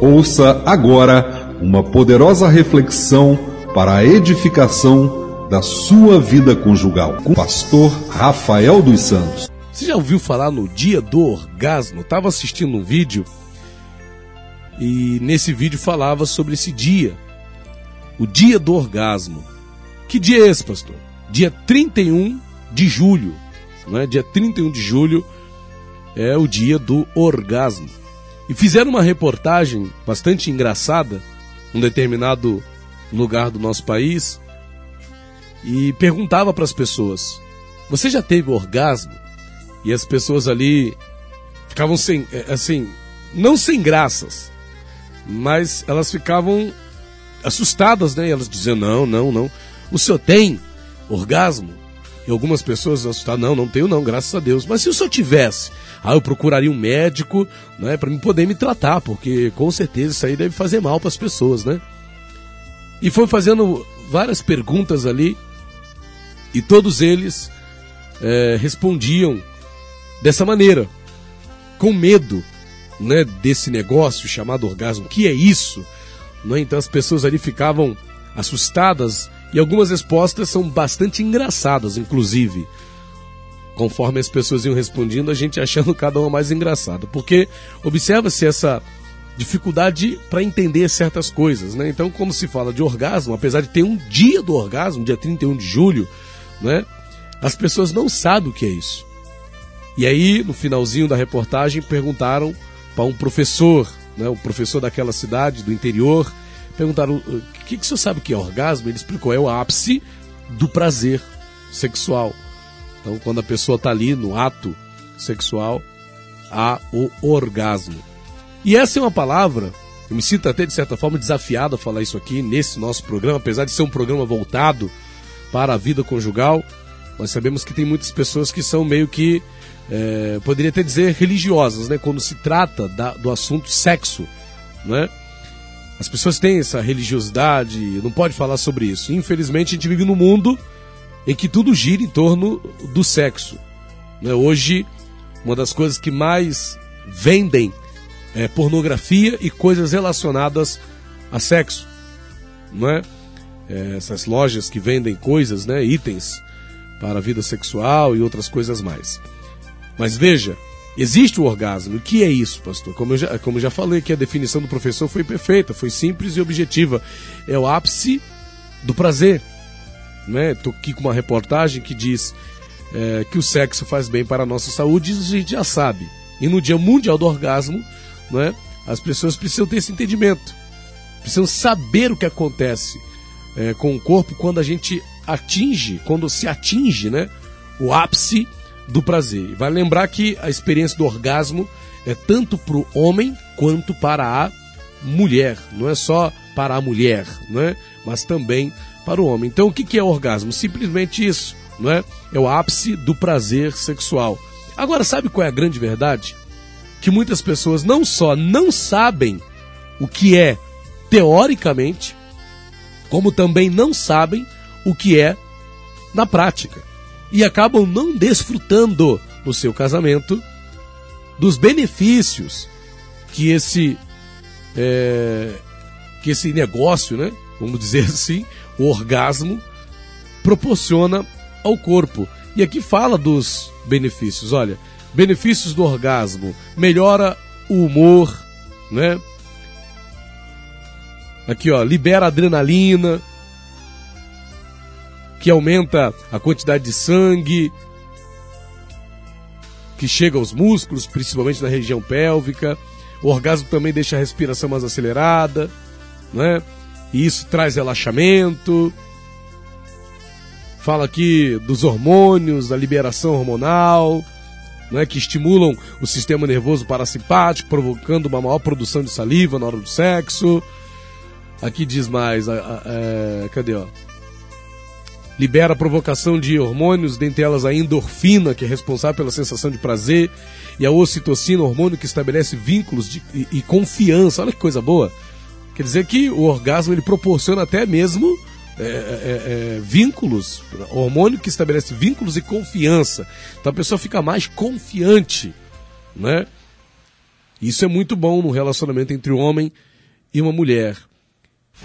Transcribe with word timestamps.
Ouça 0.00 0.62
agora 0.64 1.56
uma 1.60 1.82
poderosa 1.82 2.48
reflexão 2.48 3.36
para 3.74 3.96
a 3.96 4.04
edificação 4.04 5.48
da 5.50 5.60
sua 5.60 6.20
vida 6.20 6.54
conjugal 6.54 7.14
com 7.24 7.32
o 7.32 7.34
pastor 7.34 7.90
Rafael 8.08 8.80
dos 8.80 9.00
Santos. 9.00 9.50
Você 9.72 9.86
já 9.86 9.96
ouviu 9.96 10.20
falar 10.20 10.52
no 10.52 10.68
dia 10.68 11.00
do 11.00 11.20
orgasmo? 11.20 12.02
Estava 12.02 12.28
assistindo 12.28 12.76
um 12.76 12.82
vídeo 12.82 13.24
e 14.78 15.18
nesse 15.20 15.52
vídeo 15.52 15.80
falava 15.80 16.26
sobre 16.26 16.54
esse 16.54 16.70
dia, 16.70 17.12
o 18.20 18.26
dia 18.26 18.58
do 18.58 18.74
orgasmo. 18.74 19.42
Que 20.06 20.20
dia 20.20 20.44
é 20.44 20.48
esse, 20.48 20.62
pastor? 20.62 20.94
Dia 21.28 21.50
31 21.66 22.38
de 22.70 22.86
julho, 22.86 23.34
não 23.88 23.98
é? 23.98 24.06
Dia 24.06 24.22
31 24.22 24.70
de 24.70 24.80
julho 24.80 25.26
é 26.14 26.36
o 26.36 26.46
dia 26.46 26.78
do 26.78 27.04
orgasmo. 27.16 27.88
E 28.48 28.54
fizeram 28.54 28.90
uma 28.90 29.02
reportagem 29.02 29.92
bastante 30.06 30.50
engraçada 30.50 31.20
num 31.72 31.80
determinado 31.80 32.62
lugar 33.12 33.50
do 33.50 33.58
nosso 33.58 33.84
país 33.84 34.40
e 35.64 35.92
perguntava 35.94 36.52
para 36.52 36.64
as 36.64 36.72
pessoas: 36.72 37.40
Você 37.90 38.08
já 38.08 38.22
teve 38.22 38.50
orgasmo? 38.50 39.12
E 39.84 39.92
as 39.92 40.04
pessoas 40.04 40.48
ali 40.48 40.96
ficavam 41.68 41.96
sem, 41.96 42.26
é, 42.32 42.52
assim, 42.52 42.88
não 43.34 43.56
sem 43.56 43.80
graças, 43.80 44.50
mas 45.26 45.84
elas 45.86 46.10
ficavam 46.10 46.72
assustadas, 47.44 48.14
né? 48.14 48.28
E 48.28 48.30
elas 48.30 48.48
diziam: 48.48 48.76
Não, 48.76 49.04
não, 49.04 49.30
não. 49.30 49.50
O 49.92 49.98
senhor 49.98 50.18
tem 50.18 50.58
orgasmo? 51.08 51.72
E 52.28 52.30
algumas 52.30 52.60
pessoas 52.60 53.06
assustadas: 53.06 53.40
Não, 53.40 53.56
não 53.56 53.66
tenho, 53.66 53.88
não, 53.88 54.04
graças 54.04 54.34
a 54.34 54.38
Deus. 54.38 54.66
Mas 54.66 54.82
se 54.82 54.90
o 54.90 54.92
senhor 54.92 55.08
tivesse, 55.08 55.72
ah, 56.04 56.12
eu 56.12 56.20
procuraria 56.20 56.70
um 56.70 56.76
médico, 56.76 57.48
né, 57.78 57.96
para 57.96 58.10
me 58.10 58.18
poder 58.18 58.46
me 58.46 58.54
tratar, 58.54 59.00
porque 59.00 59.50
com 59.56 59.70
certeza 59.70 60.12
isso 60.12 60.26
aí 60.26 60.36
deve 60.36 60.54
fazer 60.54 60.78
mal 60.78 61.00
para 61.00 61.08
as 61.08 61.16
pessoas, 61.16 61.64
né? 61.64 61.80
E 63.00 63.10
foi 63.10 63.26
fazendo 63.26 63.86
várias 64.10 64.42
perguntas 64.42 65.06
ali 65.06 65.38
e 66.52 66.60
todos 66.60 67.00
eles 67.00 67.50
é, 68.20 68.58
respondiam 68.60 69.42
dessa 70.22 70.44
maneira, 70.44 70.86
com 71.78 71.94
medo, 71.94 72.44
né, 73.00 73.24
desse 73.24 73.70
negócio 73.70 74.28
chamado 74.28 74.66
orgasmo. 74.66 75.08
Que 75.08 75.26
é 75.26 75.32
isso? 75.32 75.82
Né? 76.44 76.60
Então 76.60 76.78
as 76.78 76.88
pessoas 76.88 77.24
ali 77.24 77.38
ficavam 77.38 77.96
assustadas 78.36 79.30
e 79.52 79.58
algumas 79.58 79.90
respostas 79.90 80.50
são 80.50 80.68
bastante 80.68 81.22
engraçadas, 81.22 81.96
inclusive 81.96 82.66
conforme 83.78 84.18
as 84.18 84.28
pessoas 84.28 84.64
iam 84.64 84.74
respondendo, 84.74 85.30
a 85.30 85.34
gente 85.34 85.60
achando 85.60 85.94
cada 85.94 86.18
uma 86.18 86.28
mais 86.28 86.50
engraçada. 86.50 87.06
Porque 87.06 87.48
observa-se 87.84 88.44
essa 88.44 88.82
dificuldade 89.36 90.18
para 90.28 90.42
entender 90.42 90.88
certas 90.88 91.30
coisas, 91.30 91.76
né? 91.76 91.88
Então, 91.88 92.10
como 92.10 92.32
se 92.32 92.48
fala 92.48 92.72
de 92.72 92.82
orgasmo, 92.82 93.32
apesar 93.32 93.60
de 93.60 93.68
ter 93.68 93.84
um 93.84 93.96
dia 93.96 94.42
do 94.42 94.52
orgasmo, 94.52 95.04
dia 95.04 95.16
31 95.16 95.56
de 95.56 95.64
julho, 95.64 96.08
né? 96.60 96.84
As 97.40 97.54
pessoas 97.54 97.92
não 97.92 98.08
sabem 98.08 98.50
o 98.50 98.52
que 98.52 98.66
é 98.66 98.68
isso. 98.68 99.06
E 99.96 100.04
aí, 100.04 100.42
no 100.42 100.52
finalzinho 100.52 101.06
da 101.06 101.14
reportagem, 101.14 101.80
perguntaram 101.80 102.52
para 102.96 103.04
um 103.04 103.14
professor, 103.14 103.88
né, 104.16 104.28
o 104.28 104.36
professor 104.36 104.80
daquela 104.80 105.12
cidade, 105.12 105.62
do 105.62 105.72
interior, 105.72 106.32
perguntaram: 106.78 107.16
o 107.16 107.42
que, 107.66 107.76
que 107.76 107.82
o 107.82 107.84
senhor 107.84 107.98
sabe 107.98 108.20
que 108.20 108.32
é 108.32 108.36
orgasmo? 108.36 108.88
Ele 108.88 108.96
explicou: 108.96 109.34
é 109.34 109.38
o 109.38 109.48
ápice 109.48 110.02
do 110.50 110.68
prazer 110.68 111.20
sexual. 111.72 112.32
Então, 113.00 113.18
quando 113.18 113.40
a 113.40 113.42
pessoa 113.42 113.76
está 113.76 113.90
ali 113.90 114.14
no 114.14 114.36
ato 114.36 114.74
sexual, 115.18 115.82
há 116.50 116.80
o 116.92 117.10
orgasmo. 117.20 117.98
E 118.64 118.76
essa 118.76 118.98
é 118.98 119.02
uma 119.02 119.10
palavra, 119.10 119.72
eu 120.08 120.16
me 120.16 120.22
sinto 120.22 120.48
até 120.48 120.64
de 120.64 120.72
certa 120.72 120.96
forma 120.96 121.18
desafiado 121.18 121.74
a 121.74 121.78
falar 121.78 122.02
isso 122.02 122.16
aqui 122.16 122.42
nesse 122.42 122.78
nosso 122.78 123.04
programa, 123.04 123.38
apesar 123.38 123.64
de 123.64 123.72
ser 123.72 123.82
um 123.82 123.90
programa 123.90 124.24
voltado 124.24 124.90
para 125.52 125.74
a 125.74 125.76
vida 125.76 126.02
conjugal. 126.02 126.62
Nós 127.18 127.30
sabemos 127.30 127.64
que 127.64 127.74
tem 127.74 127.84
muitas 127.84 128.10
pessoas 128.10 128.52
que 128.52 128.62
são 128.62 128.84
meio 128.84 129.08
que, 129.08 129.42
é, 129.90 130.40
poderia 130.44 130.70
até 130.70 130.82
dizer, 130.82 131.14
religiosas, 131.14 131.88
né? 131.88 131.98
Quando 131.98 132.20
se 132.20 132.36
trata 132.36 132.88
da, 132.88 133.12
do 133.14 133.30
assunto 133.30 133.70
sexo, 133.70 134.26
né? 134.84 135.08
As 135.98 136.08
pessoas 136.08 136.38
têm 136.38 136.60
essa 136.60 136.80
religiosidade, 136.80 137.78
não 138.02 138.10
pode 138.10 138.34
falar 138.34 138.56
sobre 138.56 138.86
isso. 138.86 139.12
Infelizmente, 139.12 139.68
a 139.68 139.74
gente 139.74 139.88
vive 139.88 140.04
num 140.04 140.14
mundo 140.14 140.58
em 141.26 141.34
que 141.34 141.48
tudo 141.48 141.74
gira 141.74 142.02
em 142.02 142.08
torno 142.08 142.60
do 142.94 143.02
sexo. 143.02 143.58
Né? 144.22 144.32
Hoje, 144.32 144.86
uma 145.44 145.56
das 145.56 145.72
coisas 145.72 145.98
que 145.98 146.10
mais 146.10 146.78
vendem 147.06 147.72
é 148.34 148.46
pornografia 148.46 149.36
e 149.40 149.50
coisas 149.50 149.92
relacionadas 149.92 150.78
a 151.32 151.40
sexo. 151.40 151.86
Não 152.72 152.88
é? 152.88 153.02
é? 153.68 153.96
essas 153.96 154.26
lojas 154.26 154.70
que 154.70 154.78
vendem 154.78 155.14
coisas, 155.16 155.66
né, 155.66 155.82
itens 155.82 156.40
para 157.00 157.18
a 157.18 157.22
vida 157.22 157.42
sexual 157.42 158.16
e 158.16 158.22
outras 158.22 158.48
coisas 158.48 158.80
mais. 158.80 159.20
Mas 159.98 160.16
veja, 160.16 160.56
existe 161.00 161.40
o 161.40 161.44
orgasmo. 161.44 161.96
O 161.96 162.00
que 162.00 162.22
é 162.22 162.30
isso, 162.30 162.60
pastor? 162.60 162.92
Como 162.94 163.14
eu, 163.14 163.16
já, 163.16 163.38
como 163.38 163.56
eu 163.56 163.62
já 163.62 163.70
falei 163.70 164.02
que 164.02 164.12
a 164.12 164.16
definição 164.16 164.60
do 164.60 164.68
professor 164.68 165.08
foi 165.08 165.24
perfeita, 165.24 165.72
foi 165.72 165.88
simples 165.88 166.36
e 166.36 166.40
objetiva. 166.40 167.00
É 167.46 167.58
o 167.58 167.66
ápice 167.66 168.20
do 168.82 168.94
prazer 168.94 169.40
né? 170.28 170.50
Aqui 170.50 170.92
com 170.92 171.00
uma 171.00 171.14
reportagem 171.14 171.82
que 171.82 171.94
diz 171.94 172.34
é, 172.94 173.24
que 173.24 173.38
o 173.38 173.42
sexo 173.42 173.84
faz 173.84 174.08
bem 174.08 174.24
para 174.24 174.42
a 174.42 174.46
nossa 174.46 174.70
saúde, 174.70 175.12
isso 175.12 175.22
a 175.22 175.36
gente 175.38 175.52
já 175.52 175.64
sabe. 175.64 176.06
E 176.40 176.46
no 176.46 176.60
Dia 176.60 176.78
Mundial 176.78 177.18
do 177.18 177.26
Orgasmo, 177.26 177.82
né, 178.30 178.54
as 178.86 179.00
pessoas 179.00 179.34
precisam 179.34 179.66
ter 179.66 179.78
esse 179.78 179.90
entendimento, 179.90 180.54
precisam 181.20 181.46
saber 181.46 182.12
o 182.12 182.16
que 182.16 182.26
acontece 182.26 183.00
é, 183.56 183.74
com 183.74 183.96
o 183.96 184.00
corpo 184.00 184.34
quando 184.36 184.60
a 184.60 184.62
gente 184.62 185.02
atinge, 185.26 186.00
quando 186.04 186.28
se 186.28 186.46
atinge, 186.46 187.10
né, 187.10 187.28
o 187.80 187.92
ápice 187.92 188.46
do 188.88 189.02
prazer. 189.02 189.54
Vai 189.54 189.70
lembrar 189.70 190.08
que 190.08 190.36
a 190.40 190.48
experiência 190.48 190.96
do 190.96 191.04
orgasmo 191.04 191.68
é 192.06 192.14
tanto 192.14 192.56
para 192.56 192.76
o 192.76 192.86
homem 192.94 193.36
quanto 193.56 193.94
para 193.94 194.26
a 194.26 194.50
mulher, 195.02 195.58
não 195.72 195.88
é 195.88 195.94
só 195.94 196.32
para 196.56 196.74
a 196.74 196.80
mulher, 196.80 197.26
né, 197.50 197.76
mas 198.04 198.24
também 198.24 198.72
para 199.04 199.20
o 199.20 199.26
homem. 199.26 199.48
Então, 199.48 199.68
o 199.68 199.72
que 199.72 199.98
é 199.98 200.02
orgasmo? 200.02 200.52
Simplesmente 200.52 201.24
isso, 201.24 201.54
não 201.78 201.90
é? 201.90 202.04
É 202.32 202.38
o 202.38 202.48
ápice 202.48 202.96
do 202.96 203.14
prazer 203.14 203.72
sexual. 203.72 204.38
Agora, 204.76 205.04
sabe 205.04 205.28
qual 205.28 205.44
é 205.44 205.48
a 205.48 205.52
grande 205.52 205.78
verdade? 205.78 206.34
Que 207.00 207.10
muitas 207.10 207.40
pessoas 207.40 207.84
não 207.84 208.04
só 208.04 208.34
não 208.34 208.72
sabem 208.72 209.40
o 210.00 210.08
que 210.08 210.36
é 210.36 210.58
teoricamente, 211.10 212.16
como 213.08 213.32
também 213.32 213.70
não 213.70 213.94
sabem 213.94 214.46
o 214.84 214.94
que 214.94 215.18
é 215.18 215.36
na 216.14 216.26
prática. 216.26 216.87
E 217.30 217.44
acabam 217.44 217.86
não 217.86 218.16
desfrutando 218.16 219.20
no 219.44 219.52
seu 219.52 219.72
casamento 219.72 220.42
dos 221.38 221.56
benefícios 221.56 222.68
que 223.32 223.50
esse 223.50 223.98
é, 224.76 225.54
que 226.22 226.30
esse 226.30 226.52
negócio, 226.52 227.16
né, 227.16 227.32
vamos 227.60 227.78
dizer 227.78 228.04
assim, 228.08 228.44
o 228.78 228.88
orgasmo 228.88 229.60
proporciona 230.42 231.24
ao 231.64 231.76
corpo. 231.76 232.28
E 232.56 232.62
aqui 232.62 232.80
fala 232.80 233.18
dos 233.18 233.70
benefícios. 233.86 234.52
Olha, 234.52 234.78
benefícios 235.14 235.74
do 235.74 235.84
orgasmo: 235.84 236.54
melhora 236.76 237.36
o 237.68 237.84
humor, 237.84 238.36
né? 238.90 239.18
Aqui, 241.46 241.70
ó, 241.70 241.82
libera 241.82 242.26
adrenalina, 242.26 243.20
que 245.48 245.52
aumenta 245.52 246.12
a 246.30 246.38
quantidade 246.38 246.84
de 246.84 246.92
sangue 246.92 247.72
que 249.96 250.06
chega 250.06 250.36
aos 250.36 250.52
músculos, 250.52 251.06
principalmente 251.06 251.62
na 251.62 251.70
região 251.70 252.02
pélvica. 252.02 252.76
O 253.22 253.28
orgasmo 253.28 253.66
também 253.70 253.90
deixa 253.90 254.14
a 254.14 254.18
respiração 254.18 254.68
mais 254.68 254.84
acelerada, 254.84 255.70
né? 256.34 256.62
e 257.14 257.24
isso 257.24 257.46
traz 257.46 257.76
relaxamento. 257.76 258.92
Fala 260.80 261.06
aqui 261.06 261.58
dos 261.66 261.82
hormônios, 261.82 262.68
da 262.68 262.76
liberação 262.76 263.32
hormonal, 263.32 264.22
né, 264.92 265.06
que 265.06 265.16
estimulam 265.16 265.74
o 265.98 266.06
sistema 266.06 266.46
nervoso 266.46 266.84
parasimpático, 266.84 267.70
provocando 267.70 268.26
uma 268.26 268.42
maior 268.42 268.58
produção 268.58 269.02
de 269.02 269.10
saliva 269.10 269.58
na 269.58 269.64
hora 269.64 269.78
do 269.78 269.88
sexo. 269.88 270.62
Aqui 271.62 271.86
diz 271.86 272.06
mais, 272.06 272.48
é, 272.48 273.48
cadê 273.50 273.72
ó? 273.72 273.86
Libera 275.38 275.72
a 275.72 275.76
provocação 275.76 276.38
de 276.38 276.58
hormônios, 276.58 277.16
dentre 277.16 277.44
elas 277.44 277.64
a 277.64 277.72
endorfina, 277.72 278.54
que 278.54 278.64
é 278.64 278.68
responsável 278.68 279.16
pela 279.16 279.30
sensação 279.30 279.70
de 279.70 279.78
prazer, 279.78 280.30
e 280.78 280.84
a 280.84 280.90
ocitocina, 280.90 281.62
hormônio 281.62 281.96
que 281.96 282.06
estabelece 282.06 282.56
vínculos 282.56 283.08
de, 283.08 283.22
e, 283.32 283.46
e 283.52 283.62
confiança. 283.62 284.42
Olha 284.42 284.52
que 284.52 284.58
coisa 284.58 284.82
boa 284.82 285.12
Quer 285.78 285.84
dizer 285.84 286.06
que 286.06 286.28
o 286.28 286.42
orgasmo 286.42 286.92
ele 286.92 287.00
proporciona 287.00 287.62
até 287.62 287.86
mesmo 287.86 288.36
é, 288.80 288.82
é, 288.82 288.86
é, 288.86 289.76
é, 289.76 289.80
vínculos, 289.80 290.60
hormônio 290.90 291.38
que 291.38 291.48
estabelece 291.48 291.94
vínculos 291.94 292.36
e 292.36 292.42
confiança. 292.42 293.24
Então 293.60 293.70
a 293.70 293.72
pessoa 293.72 293.96
fica 293.96 294.20
mais 294.20 294.48
confiante, 294.48 295.54
né? 296.16 296.48
Isso 297.62 297.84
é 297.84 297.88
muito 297.88 298.16
bom 298.16 298.42
no 298.42 298.50
relacionamento 298.50 299.12
entre 299.12 299.32
um 299.32 299.38
homem 299.38 299.70
e 300.34 300.42
uma 300.42 300.50
mulher. 300.50 300.96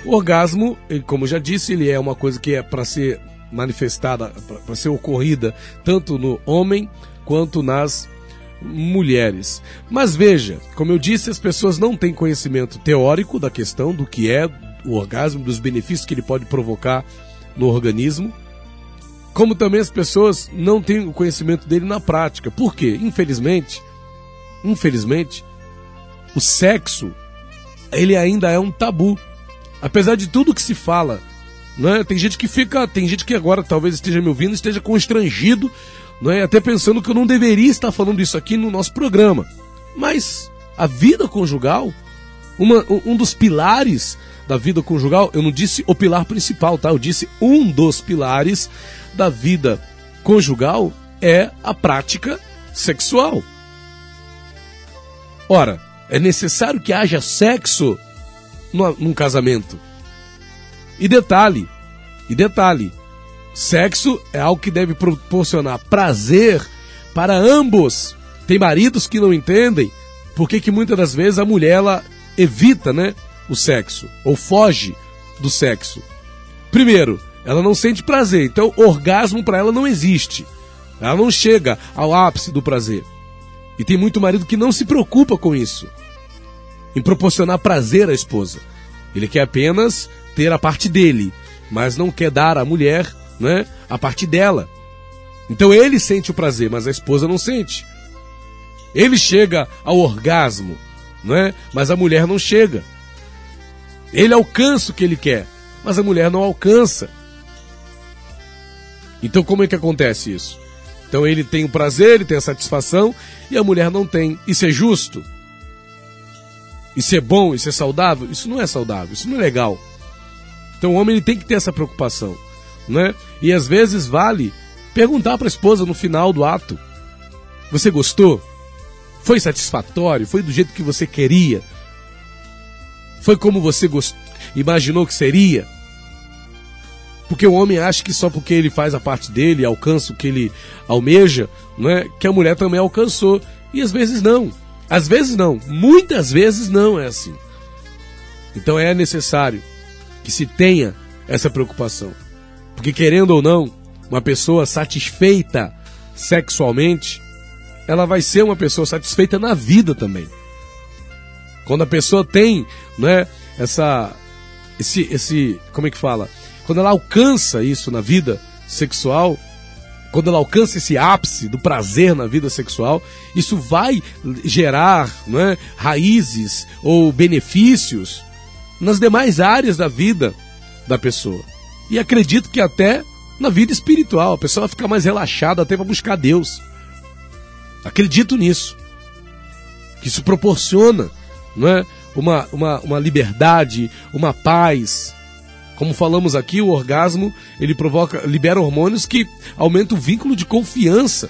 O 0.04 0.16
orgasmo, 0.16 0.76
como 1.06 1.26
eu 1.26 1.28
já 1.28 1.38
disse, 1.38 1.74
ele 1.74 1.88
é 1.88 2.00
uma 2.00 2.16
coisa 2.16 2.40
que 2.40 2.56
é 2.56 2.64
para 2.64 2.84
ser 2.84 3.22
manifestada, 3.54 4.32
para 4.66 4.76
ser 4.76 4.90
ocorrida 4.90 5.54
tanto 5.84 6.18
no 6.18 6.40
homem 6.46 6.90
quanto 7.24 7.62
nas 7.62 8.10
mulheres. 8.62 9.62
Mas 9.90 10.16
veja, 10.16 10.60
como 10.76 10.92
eu 10.92 10.98
disse, 10.98 11.30
as 11.30 11.40
pessoas 11.40 11.78
não 11.78 11.96
têm 11.96 12.14
conhecimento 12.14 12.80
teórico 12.80 13.40
da 13.40 13.50
questão 13.50 13.94
do 13.94 14.06
que 14.06 14.32
é 14.32 14.50
o 14.86 14.96
orgasmo, 14.96 15.44
dos 15.44 15.60
benefícios 15.60 16.06
que 16.06 16.14
ele 16.14 16.22
pode 16.22 16.46
provocar 16.46 17.06
no 17.56 17.68
organismo. 17.68 18.34
Como 19.34 19.56
também 19.56 19.82
as 19.82 19.90
pessoas 19.90 20.50
não 20.54 20.82
têm 20.82 21.08
o 21.08 21.14
conhecimento 21.14 21.68
dele 21.68 21.86
na 21.86 22.00
prática. 22.00 22.52
Por 22.52 22.76
quê? 22.76 22.98
Infelizmente, 23.02 23.82
infelizmente, 24.64 25.44
o 26.36 26.42
sexo 26.42 27.14
ele 27.92 28.16
ainda 28.16 28.50
é 28.52 28.60
um 28.60 28.72
tabu. 28.72 29.18
Apesar 29.82 30.16
de 30.16 30.28
tudo 30.28 30.54
que 30.54 30.62
se 30.62 30.74
fala, 30.74 31.20
né? 31.78 32.04
Tem 32.04 32.18
gente 32.18 32.38
que 32.38 32.48
fica, 32.48 32.88
tem 32.88 33.08
gente 33.08 33.26
que 33.26 33.36
agora 33.36 33.64
talvez 33.64 33.96
esteja 33.96 34.22
me 34.22 34.28
ouvindo, 34.28 34.54
esteja 34.54 34.80
constrangido, 34.80 35.72
né? 36.22 36.44
Até 36.44 36.60
pensando 36.60 37.02
que 37.02 37.10
eu 37.10 37.16
não 37.16 37.26
deveria 37.26 37.70
estar 37.70 37.92
falando 37.92 38.22
isso 38.22 38.38
aqui 38.38 38.58
no 38.58 38.70
nosso 38.70 38.94
programa. 38.94 39.46
Mas 39.96 40.52
a 40.78 40.88
vida 40.88 41.28
conjugal, 41.28 41.94
uma, 42.58 42.86
um 43.06 43.16
dos 43.16 43.34
pilares 43.34 44.18
da 44.48 44.58
vida 44.58 44.82
conjugal, 44.82 45.32
eu 45.34 45.42
não 45.42 45.52
disse 45.52 45.84
o 45.88 45.96
pilar 45.96 46.26
principal, 46.26 46.78
tá? 46.78 46.90
Eu 46.90 47.00
disse 47.00 47.28
um 47.42 47.70
dos 47.70 48.02
pilares 48.02 48.70
da 49.14 49.30
vida 49.30 49.82
conjugal 50.24 50.92
é 51.22 51.50
a 51.64 51.74
prática 51.74 52.40
sexual. 52.74 53.44
Ora, 55.48 55.80
é 56.10 56.20
necessário 56.20 56.80
que 56.80 56.92
haja 56.92 57.22
sexo 57.22 57.98
num 58.74 59.14
casamento. 59.14 59.80
E 61.00 61.08
detalhe, 61.08 61.68
e 62.30 62.36
detalhe, 62.36 62.92
sexo 63.54 64.22
é 64.32 64.40
algo 64.40 64.62
que 64.62 64.72
deve 64.72 64.94
proporcionar 64.94 65.80
prazer 65.90 66.66
para 67.14 67.36
ambos. 67.36 68.16
Tem 68.48 68.60
maridos 68.60 69.08
que 69.08 69.20
não 69.20 69.34
entendem 69.34 69.92
porque 70.36 70.60
que 70.60 70.72
muitas 70.72 70.98
das 70.98 71.16
vezes 71.16 71.40
a 71.40 71.46
mulher 71.46 71.72
ela 71.72 72.04
evita, 72.38 72.92
né, 72.92 73.16
o 73.50 73.56
sexo 73.56 74.08
ou 74.24 74.36
foge 74.36 74.96
do 75.40 75.50
sexo. 75.50 76.02
Primeiro, 76.72 77.20
ela 77.46 77.62
não 77.62 77.76
sente 77.76 78.02
prazer, 78.02 78.46
então 78.46 78.74
orgasmo 78.76 79.44
para 79.44 79.58
ela 79.58 79.72
não 79.72 79.86
existe. 79.86 80.46
Ela 81.00 81.16
não 81.16 81.30
chega 81.30 81.78
ao 81.96 82.14
ápice 82.14 82.52
do 82.52 82.62
prazer. 82.62 83.04
E 83.78 83.84
tem 83.84 83.98
muito 83.98 84.22
marido 84.22 84.46
que 84.46 84.58
não 84.58 84.72
se 84.72 84.86
preocupa 84.86 85.38
com 85.38 85.56
isso, 85.56 85.88
em 86.96 87.02
proporcionar 87.02 87.60
prazer 87.60 88.10
à 88.10 88.14
esposa. 88.14 88.60
Ele 89.16 89.28
quer 89.28 89.42
apenas 89.42 90.10
ter 90.36 90.52
a 90.52 90.60
parte 90.60 90.90
dele, 90.90 91.34
mas 91.70 91.98
não 91.98 92.12
quer 92.12 92.32
dar 92.32 92.58
à 92.58 92.66
mulher, 92.66 93.14
né, 93.40 93.66
a 93.90 93.98
parte 93.98 94.26
dela. 94.26 94.70
Então 95.50 95.74
ele 95.74 96.00
sente 96.00 96.32
o 96.32 96.34
prazer, 96.34 96.70
mas 96.70 96.88
a 96.88 96.92
esposa 96.92 97.28
não 97.28 97.38
sente. 97.38 97.86
Ele 98.96 99.18
chega 99.18 99.68
ao 99.84 99.98
orgasmo, 99.98 100.78
né, 101.24 101.54
mas 101.74 101.90
a 101.92 101.96
mulher 101.96 102.28
não 102.28 102.38
chega. 102.38 102.84
Ele 104.12 104.34
alcança 104.34 104.92
o 104.92 104.96
que 104.96 105.04
ele 105.04 105.16
quer, 105.16 105.48
mas 105.84 105.98
a 105.98 106.04
mulher 106.04 106.30
não 106.30 106.44
alcança. 106.44 107.10
Então 109.22 109.44
como 109.44 109.64
é 109.64 109.68
que 109.68 109.76
acontece 109.76 110.34
isso? 110.34 110.60
Então 111.08 111.28
ele 111.28 111.44
tem 111.44 111.64
o 111.64 111.70
prazer, 111.70 112.16
ele 112.16 112.26
tem 112.26 112.38
a 112.38 112.42
satisfação 112.42 113.14
e 113.50 113.58
a 113.58 113.64
mulher 113.64 113.92
não 113.92 114.06
tem. 114.06 114.40
Isso 114.48 114.66
é 114.66 114.72
justo? 114.72 115.24
Isso 116.96 117.16
é 117.16 117.22
bom? 117.22 117.54
Isso 117.56 117.70
é 117.70 117.72
saudável? 117.72 118.30
Isso 118.30 118.48
não 118.48 118.62
é 118.62 118.68
saudável, 118.68 119.14
isso 119.14 119.28
não 119.28 119.38
é 119.38 119.42
legal. 119.42 119.80
Então 120.84 120.92
o 120.92 120.98
homem 120.98 121.16
ele 121.16 121.24
tem 121.24 121.38
que 121.38 121.46
ter 121.46 121.54
essa 121.54 121.72
preocupação, 121.72 122.38
né? 122.90 123.16
E 123.42 123.54
às 123.54 123.66
vezes 123.66 124.06
vale 124.06 124.52
perguntar 124.94 125.38
para 125.38 125.48
a 125.48 125.48
esposa 125.48 125.86
no 125.86 125.94
final 125.94 126.34
do 126.34 126.44
ato: 126.44 126.78
Você 127.72 127.90
gostou? 127.90 128.44
Foi 129.24 129.40
satisfatório? 129.40 130.28
Foi 130.28 130.44
do 130.44 130.52
jeito 130.52 130.74
que 130.74 130.84
você 130.84 131.08
queria? 131.08 131.62
Foi 133.22 133.38
como 133.38 133.62
você 133.62 133.88
gost... 133.88 134.14
imaginou 134.54 135.08
que 135.08 135.14
seria? 135.14 135.66
Porque 137.30 137.48
o 137.48 137.54
homem 137.54 137.80
acha 137.80 138.04
que 138.04 138.14
só 138.14 138.30
porque 138.30 138.54
ele 138.54 138.70
faz 138.70 138.94
a 138.94 139.00
parte 139.00 139.32
dele, 139.32 139.64
alcança 139.64 140.12
o 140.12 140.16
que 140.18 140.28
ele 140.28 140.52
almeja, 140.86 141.50
não 141.78 141.90
é? 141.90 142.10
que 142.20 142.28
a 142.28 142.34
mulher 142.34 142.58
também 142.58 142.82
alcançou. 142.82 143.42
E 143.74 143.82
às 143.82 143.94
vezes 143.94 144.22
não. 144.22 144.52
Às 144.90 145.08
vezes 145.08 145.38
não. 145.38 145.62
Muitas 145.66 146.30
vezes 146.30 146.68
não 146.68 147.00
é 147.00 147.06
assim. 147.06 147.34
Então 148.54 148.78
é 148.78 148.94
necessário 148.94 149.64
que 150.24 150.32
se 150.32 150.46
tenha 150.46 150.96
essa 151.28 151.50
preocupação. 151.50 152.12
Porque 152.76 152.94
querendo 152.94 153.32
ou 153.32 153.42
não, 153.42 153.72
uma 154.10 154.22
pessoa 154.22 154.66
satisfeita 154.66 155.74
sexualmente, 156.16 157.22
ela 157.88 158.06
vai 158.06 158.22
ser 158.22 158.44
uma 158.44 158.56
pessoa 158.56 158.86
satisfeita 158.86 159.38
na 159.38 159.54
vida 159.54 159.94
também. 159.94 160.28
Quando 161.66 161.84
a 161.84 161.88
pessoa 161.88 162.26
tem, 162.26 162.66
né, 162.98 163.28
essa 163.58 164.14
esse 164.80 165.08
esse, 165.12 165.60
como 165.72 165.88
é 165.88 165.92
que 165.92 165.98
fala? 165.98 166.30
quando 166.66 166.80
ela 166.80 166.90
alcança 166.90 167.64
isso 167.64 167.92
na 167.92 168.02
vida 168.02 168.42
sexual, 168.68 169.38
quando 170.12 170.30
ela 170.30 170.38
alcança 170.38 170.78
esse 170.78 170.98
ápice 170.98 171.50
do 171.50 171.60
prazer 171.60 172.16
na 172.16 172.28
vida 172.28 172.50
sexual, 172.50 173.02
isso 173.36 173.58
vai 173.58 174.02
gerar 174.44 175.12
é, 175.28 175.58
raízes 175.76 176.68
ou 176.82 177.12
benefícios 177.12 178.24
nas 178.84 179.00
demais 179.00 179.40
áreas 179.40 179.78
da 179.78 179.88
vida 179.88 180.34
da 180.88 180.98
pessoa. 180.98 181.44
E 181.90 181.98
acredito 181.98 182.50
que 182.50 182.62
até 182.62 183.04
na 183.40 183.50
vida 183.50 183.74
espiritual, 183.74 184.34
a 184.34 184.38
pessoa 184.38 184.64
vai 184.68 184.70
ficar 184.70 184.88
mais 184.88 185.06
relaxada 185.06 185.62
até 185.62 185.76
para 185.76 185.86
buscar 185.86 186.16
Deus. 186.16 186.62
Acredito 187.84 188.38
nisso. 188.38 188.78
Que 190.02 190.08
isso 190.08 190.24
proporciona 190.24 191.10
não 191.56 191.68
é, 191.68 191.86
uma, 192.16 192.48
uma, 192.52 192.80
uma 192.80 193.00
liberdade, 193.00 193.90
uma 194.14 194.34
paz, 194.34 195.14
como 195.76 195.94
falamos 195.94 196.36
aqui, 196.36 196.62
o 196.62 196.70
orgasmo 196.70 197.34
ele 197.60 197.76
provoca, 197.76 198.26
libera 198.26 198.62
hormônios 198.62 199.06
que 199.06 199.28
aumentam 199.58 199.98
o 199.98 200.02
vínculo 200.02 200.36
de 200.36 200.46
confiança. 200.46 201.30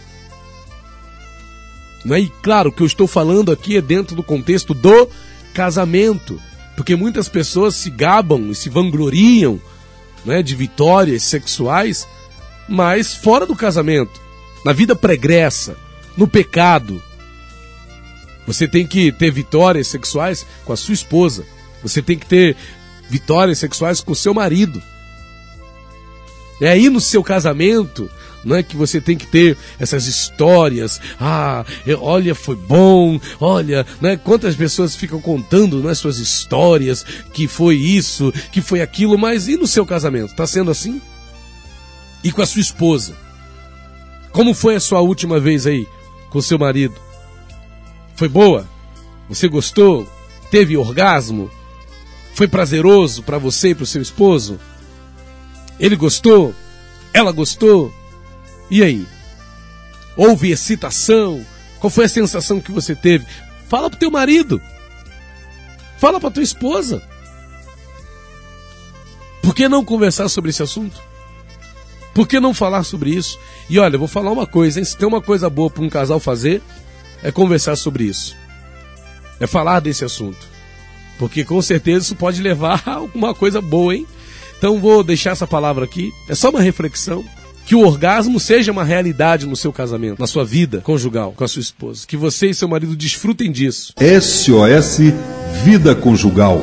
Né? 2.06 2.22
E 2.22 2.30
claro, 2.42 2.70
o 2.70 2.72
que 2.72 2.82
eu 2.82 2.88
estou 2.88 3.08
falando 3.08 3.52
aqui 3.52 3.78
é 3.78 3.82
dentro 3.82 4.16
do 4.16 4.24
contexto 4.24 4.74
do 4.74 5.10
casamento, 5.54 6.40
porque 6.76 6.96
muitas 6.96 7.30
pessoas 7.30 7.76
se 7.76 7.90
gabam 7.90 8.50
e 8.50 8.56
se 8.56 8.70
vangloriam 8.70 9.60
né, 10.26 10.42
de 10.42 10.56
vitórias 10.56 11.24
sexuais, 11.24 12.08
mas 12.68 13.14
fora 13.14 13.46
do 13.46 13.56
casamento, 13.56 14.22
na 14.66 14.74
vida 14.74 14.96
pregressa, 14.96 15.76
no 16.18 16.28
pecado. 16.28 17.02
Você 18.46 18.68
tem 18.68 18.86
que 18.86 19.12
ter 19.12 19.32
vitórias 19.32 19.88
sexuais 19.88 20.46
com 20.66 20.74
a 20.74 20.78
sua 20.78 20.94
esposa. 20.94 21.46
Você 21.82 22.02
tem 22.02 22.18
que 22.18 22.26
ter 22.26 22.56
vitórias 23.10 23.60
sexuais 23.60 24.02
com 24.02 24.14
seu 24.14 24.34
marido. 24.34 24.82
É 26.62 26.70
aí 26.70 26.90
no 26.90 27.00
seu 27.00 27.24
casamento, 27.24 28.10
não 28.44 28.56
é 28.56 28.64
que 28.64 28.76
você 28.76 29.00
tem 29.00 29.18
que 29.18 29.28
ter 29.28 29.58
essas 29.80 30.06
histórias. 30.06 31.00
Ah, 31.20 31.66
olha, 32.00 32.36
foi 32.36 32.56
bom. 32.56 33.20
Olha, 33.40 33.86
né? 34.02 34.18
Quantas 34.18 34.56
pessoas 34.56 34.96
ficam 34.96 35.22
contando 35.22 35.82
né, 35.82 35.94
suas 35.94 36.18
histórias 36.18 37.06
que 37.34 37.48
foi 37.48 37.76
isso, 37.76 38.34
que 38.52 38.62
foi 38.62 38.82
aquilo, 38.82 39.18
mas 39.18 39.48
e 39.48 39.56
no 39.56 39.68
seu 39.68 39.86
casamento? 39.86 40.32
Está 40.32 40.46
sendo 40.46 40.72
assim? 40.72 41.02
E 42.24 42.32
com 42.32 42.42
a 42.42 42.46
sua 42.46 42.62
esposa? 42.62 43.16
Como 44.32 44.54
foi 44.54 44.76
a 44.76 44.80
sua 44.80 45.00
última 45.02 45.40
vez 45.40 45.68
aí 45.68 45.88
com 46.30 46.42
seu 46.42 46.58
marido? 46.58 46.96
Foi 48.16 48.28
boa? 48.28 48.68
Você 49.30 49.48
gostou? 49.48 50.08
Teve 50.52 50.76
orgasmo? 50.78 51.50
Foi 52.34 52.48
prazeroso 52.48 53.24
para 53.24 53.38
você 53.38 53.70
e 53.70 53.76
para 53.76 53.84
o 53.84 53.88
seu 53.88 54.02
esposo? 54.02 54.60
Ele 55.80 55.96
gostou? 55.96 56.54
Ela 57.14 57.32
gostou? 57.32 57.94
E 58.70 58.84
aí? 58.84 59.06
Houve 60.16 60.52
excitação? 60.52 61.46
Qual 61.80 61.90
foi 61.90 62.06
a 62.06 62.10
sensação 62.10 62.62
que 62.62 62.72
você 62.72 62.96
teve? 62.96 63.26
Fala 63.68 63.90
pro 63.90 64.00
teu 64.00 64.12
marido. 64.12 64.62
Fala 65.98 66.20
pra 66.20 66.32
tua 66.32 66.44
esposa. 66.44 67.02
Por 69.42 69.54
que 69.54 69.68
não 69.68 69.84
conversar 69.84 70.30
sobre 70.30 70.52
esse 70.52 70.64
assunto? 70.64 71.02
Por 72.14 72.28
que 72.28 72.40
não 72.40 72.54
falar 72.54 72.84
sobre 72.84 73.10
isso? 73.10 73.40
E 73.70 73.80
olha, 73.80 73.96
eu 73.96 74.00
vou 74.00 74.08
falar 74.08 74.32
uma 74.32 74.46
coisa, 74.46 74.80
hein? 74.80 74.86
Se 74.86 74.96
tem 74.96 75.08
uma 75.08 75.22
coisa 75.22 75.50
boa 75.50 75.70
para 75.70 75.84
um 75.84 75.90
casal 75.90 76.20
fazer, 76.20 76.62
é 77.24 77.32
conversar 77.32 77.76
sobre 77.76 78.04
isso. 78.04 78.36
É 79.40 79.48
falar 79.48 79.80
desse 79.80 80.06
assunto. 80.06 80.48
Porque 81.18 81.44
com 81.44 81.62
certeza 81.62 82.06
isso 82.06 82.16
pode 82.16 82.42
levar 82.42 82.84
a 82.88 82.94
alguma 82.96 83.34
coisa 83.34 83.62
boa, 83.62 83.96
hein? 83.96 84.08
Então 84.58 84.80
vou 84.80 85.04
deixar 85.04 85.32
essa 85.32 85.48
palavra 85.48 85.84
aqui. 85.86 86.12
É 86.30 86.36
só 86.36 86.50
uma 86.50 86.62
reflexão. 86.62 87.26
Que 87.66 87.76
o 87.76 87.86
orgasmo 87.86 88.40
seja 88.40 88.72
uma 88.72 88.84
realidade 88.84 89.46
no 89.46 89.56
seu 89.56 89.72
casamento, 89.72 90.20
na 90.20 90.28
sua 90.28 90.44
vida 90.44 90.82
conjugal 90.82 91.34
com 91.36 91.44
a 91.44 91.48
sua 91.48 91.62
esposa. 91.62 92.06
Que 92.08 92.18
você 92.18 92.48
e 92.48 92.54
seu 92.54 92.68
marido 92.68 92.96
desfrutem 92.96 93.52
disso. 93.52 93.94
SOS 94.00 95.00
Vida 95.64 95.96
Conjugal. 95.96 96.62